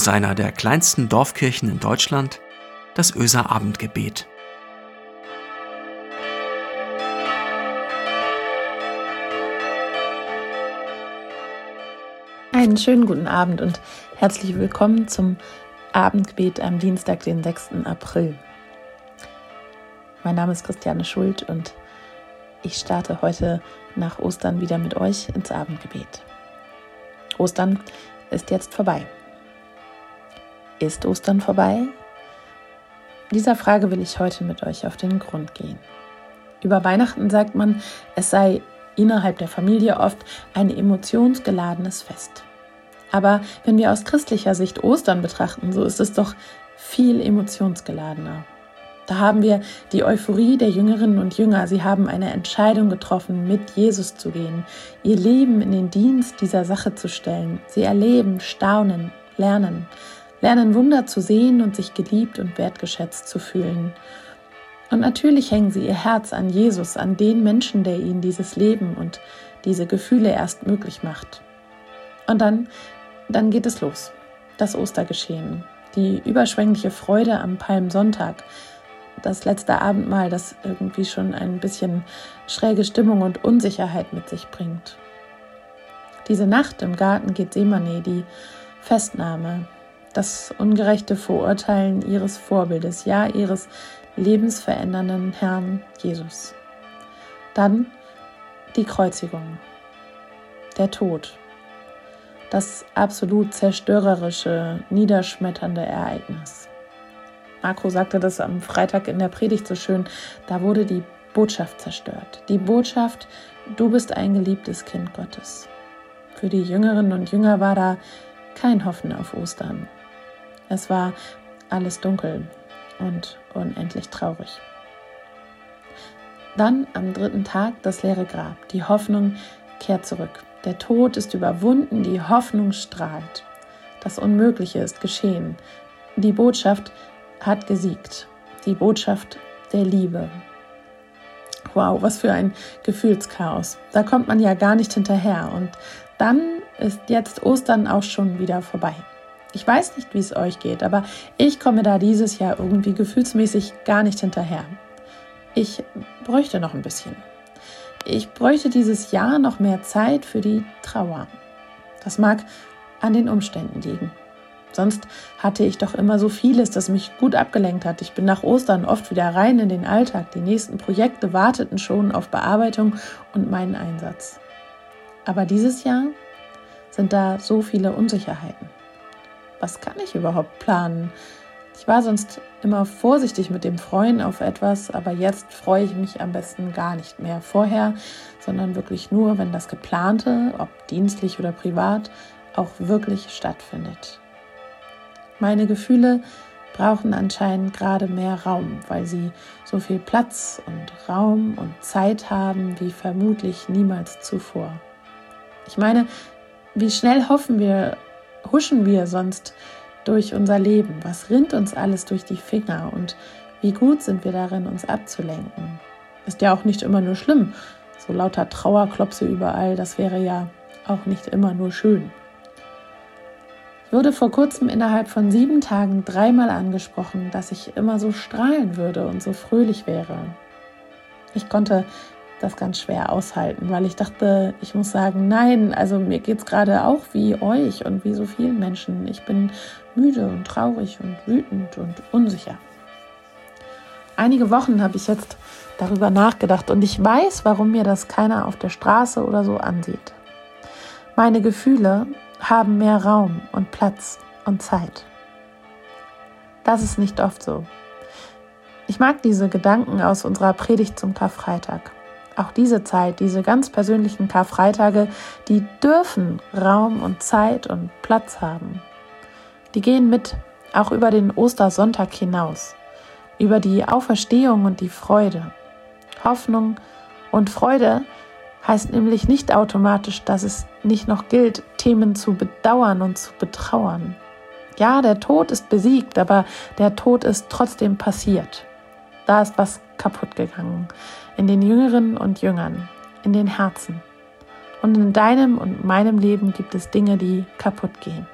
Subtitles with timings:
[0.00, 2.40] aus einer der kleinsten Dorfkirchen in Deutschland,
[2.94, 4.26] das Öser Abendgebet.
[12.52, 13.78] Einen schönen guten Abend und
[14.16, 15.36] herzlich willkommen zum
[15.92, 17.84] Abendgebet am Dienstag, den 6.
[17.84, 18.34] April.
[20.24, 21.74] Mein Name ist Christiane Schuld und
[22.62, 23.60] ich starte heute
[23.96, 26.22] nach Ostern wieder mit euch ins Abendgebet.
[27.36, 27.78] Ostern
[28.30, 29.06] ist jetzt vorbei.
[30.80, 31.82] Ist Ostern vorbei?
[33.30, 35.78] Dieser Frage will ich heute mit euch auf den Grund gehen.
[36.62, 37.82] Über Weihnachten sagt man,
[38.16, 38.62] es sei
[38.96, 40.16] innerhalb der Familie oft
[40.54, 42.44] ein emotionsgeladenes Fest.
[43.12, 46.34] Aber wenn wir aus christlicher Sicht Ostern betrachten, so ist es doch
[46.78, 48.44] viel emotionsgeladener.
[49.06, 49.60] Da haben wir
[49.92, 51.66] die Euphorie der Jüngerinnen und Jünger.
[51.66, 54.64] Sie haben eine Entscheidung getroffen, mit Jesus zu gehen,
[55.02, 57.60] ihr Leben in den Dienst dieser Sache zu stellen.
[57.66, 59.86] Sie erleben, staunen, lernen,
[60.40, 63.92] lernen Wunder zu sehen und sich geliebt und wertgeschätzt zu fühlen.
[64.90, 68.94] Und natürlich hängen sie ihr Herz an Jesus, an den Menschen, der ihnen dieses Leben
[68.94, 69.20] und
[69.64, 71.42] diese Gefühle erst möglich macht.
[72.26, 72.68] Und dann,
[73.28, 74.12] dann geht es los.
[74.56, 78.42] Das Ostergeschehen, die überschwängliche Freude am Palmsonntag,
[79.22, 82.04] das letzte Abendmahl, das irgendwie schon ein bisschen
[82.46, 84.96] schräge Stimmung und Unsicherheit mit sich bringt.
[86.28, 88.24] Diese Nacht im Garten Gethsemane, die
[88.80, 89.66] Festnahme,
[90.12, 93.68] das ungerechte Verurteilen ihres Vorbildes, ja ihres
[94.16, 96.54] lebensverändernden Herrn Jesus.
[97.54, 97.86] Dann
[98.76, 99.58] die Kreuzigung,
[100.78, 101.36] der Tod,
[102.50, 106.68] das absolut zerstörerische, niederschmetternde Ereignis.
[107.62, 110.04] Marco sagte das am Freitag in der Predigt so schön,
[110.46, 111.02] da wurde die
[111.34, 112.42] Botschaft zerstört.
[112.48, 113.28] Die Botschaft,
[113.76, 115.68] du bist ein geliebtes Kind Gottes.
[116.34, 117.96] Für die Jüngerinnen und Jünger war da
[118.54, 119.88] kein Hoffen auf Ostern.
[120.70, 121.12] Es war
[121.68, 122.46] alles dunkel
[123.00, 124.60] und unendlich traurig.
[126.56, 128.68] Dann am dritten Tag das leere Grab.
[128.68, 129.34] Die Hoffnung
[129.80, 130.44] kehrt zurück.
[130.64, 133.44] Der Tod ist überwunden, die Hoffnung strahlt.
[134.02, 135.56] Das Unmögliche ist geschehen.
[136.16, 136.92] Die Botschaft,
[137.40, 138.28] hat gesiegt.
[138.66, 139.38] Die Botschaft
[139.72, 140.28] der Liebe.
[141.74, 142.52] Wow, was für ein
[142.84, 143.78] Gefühlschaos.
[143.92, 145.50] Da kommt man ja gar nicht hinterher.
[145.52, 145.70] Und
[146.18, 146.40] dann
[146.78, 148.94] ist jetzt Ostern auch schon wieder vorbei.
[149.52, 151.04] Ich weiß nicht, wie es euch geht, aber
[151.36, 154.64] ich komme da dieses Jahr irgendwie gefühlsmäßig gar nicht hinterher.
[155.54, 155.82] Ich
[156.24, 157.16] bräuchte noch ein bisschen.
[158.04, 161.26] Ich bräuchte dieses Jahr noch mehr Zeit für die Trauer.
[162.04, 162.38] Das mag
[163.00, 164.12] an den Umständen liegen.
[164.72, 168.02] Sonst hatte ich doch immer so vieles, das mich gut abgelenkt hat.
[168.02, 170.30] Ich bin nach Ostern oft wieder rein in den Alltag.
[170.30, 172.94] Die nächsten Projekte warteten schon auf Bearbeitung
[173.34, 174.38] und meinen Einsatz.
[175.24, 176.04] Aber dieses Jahr
[176.90, 178.68] sind da so viele Unsicherheiten.
[179.60, 181.12] Was kann ich überhaupt planen?
[181.78, 186.20] Ich war sonst immer vorsichtig mit dem Freuen auf etwas, aber jetzt freue ich mich
[186.20, 187.94] am besten gar nicht mehr vorher,
[188.40, 192.10] sondern wirklich nur, wenn das Geplante, ob dienstlich oder privat,
[192.54, 194.20] auch wirklich stattfindet.
[195.38, 196.20] Meine Gefühle
[196.74, 199.32] brauchen anscheinend gerade mehr Raum, weil sie
[199.64, 204.72] so viel Platz und Raum und Zeit haben wie vermutlich niemals zuvor.
[205.66, 206.06] Ich meine,
[206.74, 207.96] wie schnell hoffen wir,
[208.52, 209.54] huschen wir sonst
[210.04, 210.94] durch unser Leben?
[211.02, 213.16] Was rinnt uns alles durch die Finger und
[213.60, 215.80] wie gut sind wir darin, uns abzulenken?
[216.26, 217.52] Ist ja auch nicht immer nur schlimm.
[218.06, 220.48] So lauter Trauerklopse überall, das wäre ja
[220.86, 222.10] auch nicht immer nur schön
[223.90, 229.06] wurde vor kurzem innerhalb von sieben Tagen dreimal angesprochen, dass ich immer so strahlen würde
[229.06, 230.18] und so fröhlich wäre.
[231.34, 231.84] Ich konnte
[232.40, 236.46] das ganz schwer aushalten, weil ich dachte, ich muss sagen, nein, also mir geht es
[236.46, 239.06] gerade auch wie euch und wie so vielen Menschen.
[239.06, 239.52] Ich bin
[239.94, 242.56] müde und traurig und wütend und unsicher.
[244.16, 245.36] Einige Wochen habe ich jetzt
[245.78, 250.12] darüber nachgedacht und ich weiß, warum mir das keiner auf der Straße oder so ansieht.
[251.16, 252.06] Meine Gefühle
[252.40, 255.04] haben mehr Raum und Platz und Zeit.
[256.64, 257.64] Das ist nicht oft so.
[258.86, 261.92] Ich mag diese Gedanken aus unserer Predigt zum Karfreitag.
[262.40, 265.08] Auch diese Zeit, diese ganz persönlichen Karfreitage,
[265.48, 268.80] die dürfen Raum und Zeit und Platz haben.
[269.74, 270.36] Die gehen mit,
[270.72, 272.74] auch über den Ostersonntag hinaus,
[273.38, 275.52] über die Auferstehung und die Freude.
[276.24, 276.76] Hoffnung
[277.30, 278.04] und Freude
[278.66, 284.16] heißt nämlich nicht automatisch, dass es nicht noch gilt, Themen zu bedauern und zu betrauern.
[284.78, 286.46] Ja, der Tod ist besiegt, aber
[286.78, 288.64] der Tod ist trotzdem passiert.
[289.26, 290.88] Da ist was kaputt gegangen.
[291.40, 292.86] In den Jüngeren und Jüngern,
[293.22, 294.02] in den Herzen.
[294.82, 298.26] Und in deinem und meinem Leben gibt es Dinge, die kaputt gehen.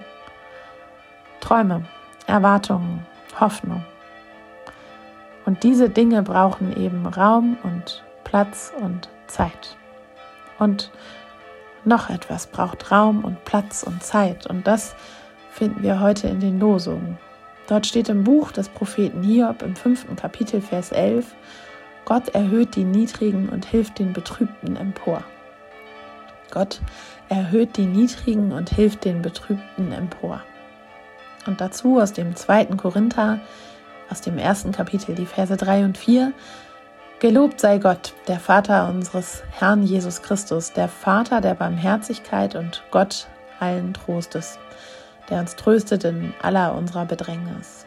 [1.38, 1.84] Träume,
[2.26, 3.06] Erwartungen,
[3.38, 3.84] Hoffnung.
[5.44, 9.76] Und diese Dinge brauchen eben Raum und Platz und Zeit.
[10.58, 10.90] Und
[11.84, 14.48] noch etwas braucht Raum und Platz und Zeit.
[14.48, 14.96] Und das
[15.52, 17.18] finden wir heute in den Losungen.
[17.68, 21.36] Dort steht im Buch des Propheten Hiob im fünften Kapitel, Vers 11,
[22.06, 25.24] Gott erhöht die Niedrigen und hilft den Betrübten empor.
[26.52, 26.80] Gott
[27.28, 30.40] erhöht die Niedrigen und hilft den Betrübten empor.
[31.46, 33.40] Und dazu aus dem zweiten Korinther,
[34.08, 36.32] aus dem ersten Kapitel, die Verse 3 und 4.
[37.18, 43.26] Gelobt sei Gott, der Vater unseres Herrn Jesus Christus, der Vater der Barmherzigkeit und Gott
[43.58, 44.60] allen Trostes,
[45.28, 47.85] der uns tröstet in aller unserer Bedrängnis.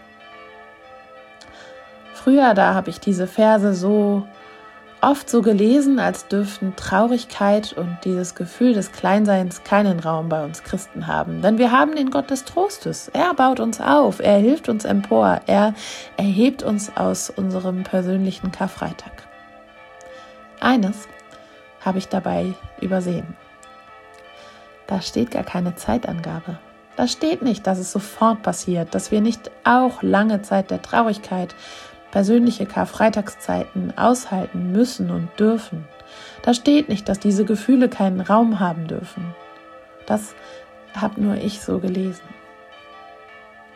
[2.24, 4.28] Früher, da habe ich diese Verse so
[5.00, 10.64] oft so gelesen, als dürften Traurigkeit und dieses Gefühl des Kleinseins keinen Raum bei uns
[10.64, 11.42] Christen haben.
[11.42, 13.08] Denn wir haben den Gott des Trostes.
[13.14, 15.74] Er baut uns auf, er hilft uns empor, er
[16.18, 19.14] erhebt uns aus unserem persönlichen Karfreitag.
[20.60, 21.08] Eines
[21.80, 23.38] habe ich dabei übersehen.
[24.88, 26.60] Da steht gar keine Zeitangabe.
[26.98, 31.56] Da steht nicht, dass es sofort passiert, dass wir nicht auch lange Zeit der Traurigkeit,
[32.12, 35.88] persönliche Karfreitagszeiten aushalten müssen und dürfen.
[36.42, 39.36] Da steht nicht, dass diese Gefühle keinen Raum haben dürfen.
[40.06, 40.34] Das
[40.96, 42.24] habe nur ich so gelesen.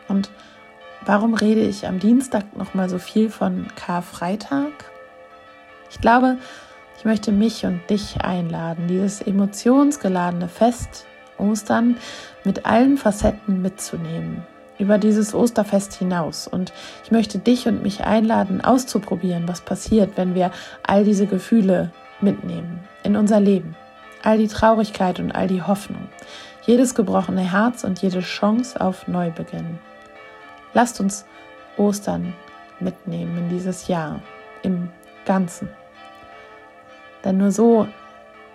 [0.08, 0.30] Und
[1.04, 4.72] warum rede ich am Dienstag noch mal so viel von Karfreitag?
[5.90, 6.38] Ich glaube,
[6.98, 11.06] ich möchte mich und dich einladen, dieses emotionsgeladene Fest
[11.38, 11.96] Ostern
[12.44, 14.44] mit allen Facetten mitzunehmen
[14.78, 16.48] über dieses Osterfest hinaus.
[16.48, 16.72] Und
[17.04, 20.50] ich möchte dich und mich einladen, auszuprobieren, was passiert, wenn wir
[20.82, 21.90] all diese Gefühle
[22.20, 23.76] mitnehmen in unser Leben.
[24.22, 26.08] All die Traurigkeit und all die Hoffnung.
[26.66, 29.78] Jedes gebrochene Herz und jede Chance auf Neubeginn.
[30.72, 31.26] Lasst uns
[31.76, 32.32] Ostern
[32.80, 34.20] mitnehmen in dieses Jahr
[34.62, 34.88] im
[35.26, 35.68] Ganzen.
[37.22, 37.86] Denn nur so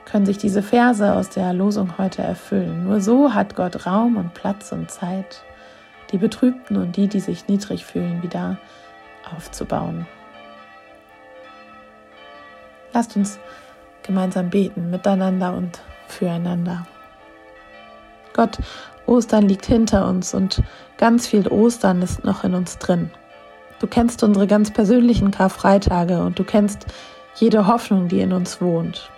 [0.06, 2.86] können sich diese Verse aus der Losung heute erfüllen.
[2.86, 5.44] Nur so hat Gott Raum und Platz und Zeit
[6.12, 8.58] die Betrübten und die, die sich niedrig fühlen, wieder
[9.36, 10.08] aufzubauen.
[12.94, 13.40] Lasst uns
[14.04, 16.88] gemeinsam beten, miteinander und füreinander.
[18.34, 18.58] Gott,
[19.06, 20.64] Ostern liegt hinter uns und
[20.98, 23.12] ganz viel Ostern ist noch in uns drin.
[23.80, 26.86] Du kennst unsere ganz persönlichen Karfreitage und du kennst
[27.36, 29.10] jede Hoffnung, die in uns wohnt,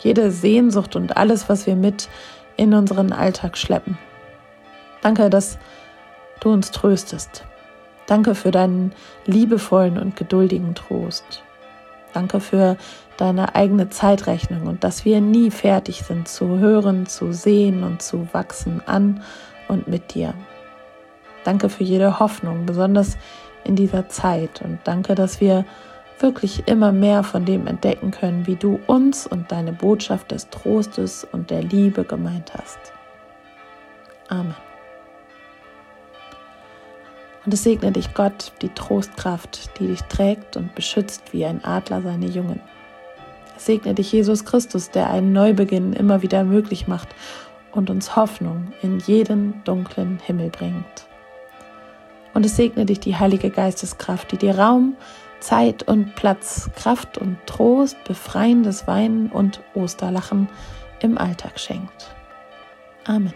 [0.00, 2.08] jede Sehnsucht und alles, was wir mit
[2.56, 3.98] in unseren Alltag schleppen.
[5.02, 5.58] Danke, dass
[6.40, 7.44] du uns tröstest.
[8.06, 8.92] Danke für deinen
[9.24, 11.42] liebevollen und geduldigen Trost.
[12.12, 12.76] Danke für
[13.16, 18.28] deine eigene Zeitrechnung und dass wir nie fertig sind zu hören, zu sehen und zu
[18.32, 19.22] wachsen an
[19.68, 20.34] und mit dir.
[21.44, 23.16] Danke für jede Hoffnung, besonders
[23.64, 25.64] in dieser Zeit und danke, dass wir
[26.18, 31.26] wirklich immer mehr von dem entdecken können, wie du uns und deine Botschaft des Trostes
[31.30, 32.78] und der Liebe gemeint hast.
[34.28, 34.54] Amen.
[37.46, 42.02] Und es segne dich Gott, die Trostkraft, die dich trägt und beschützt wie ein Adler
[42.02, 42.60] seine Jungen.
[43.56, 47.08] Es segne dich Jesus Christus, der einen Neubeginn immer wieder möglich macht
[47.70, 51.06] und uns Hoffnung in jeden dunklen Himmel bringt.
[52.34, 54.96] Und es segne dich die Heilige Geisteskraft, die dir Raum,
[55.38, 60.48] Zeit und Platz, Kraft und Trost, befreiendes Weinen und Osterlachen
[61.00, 62.12] im Alltag schenkt.
[63.06, 63.32] Amen.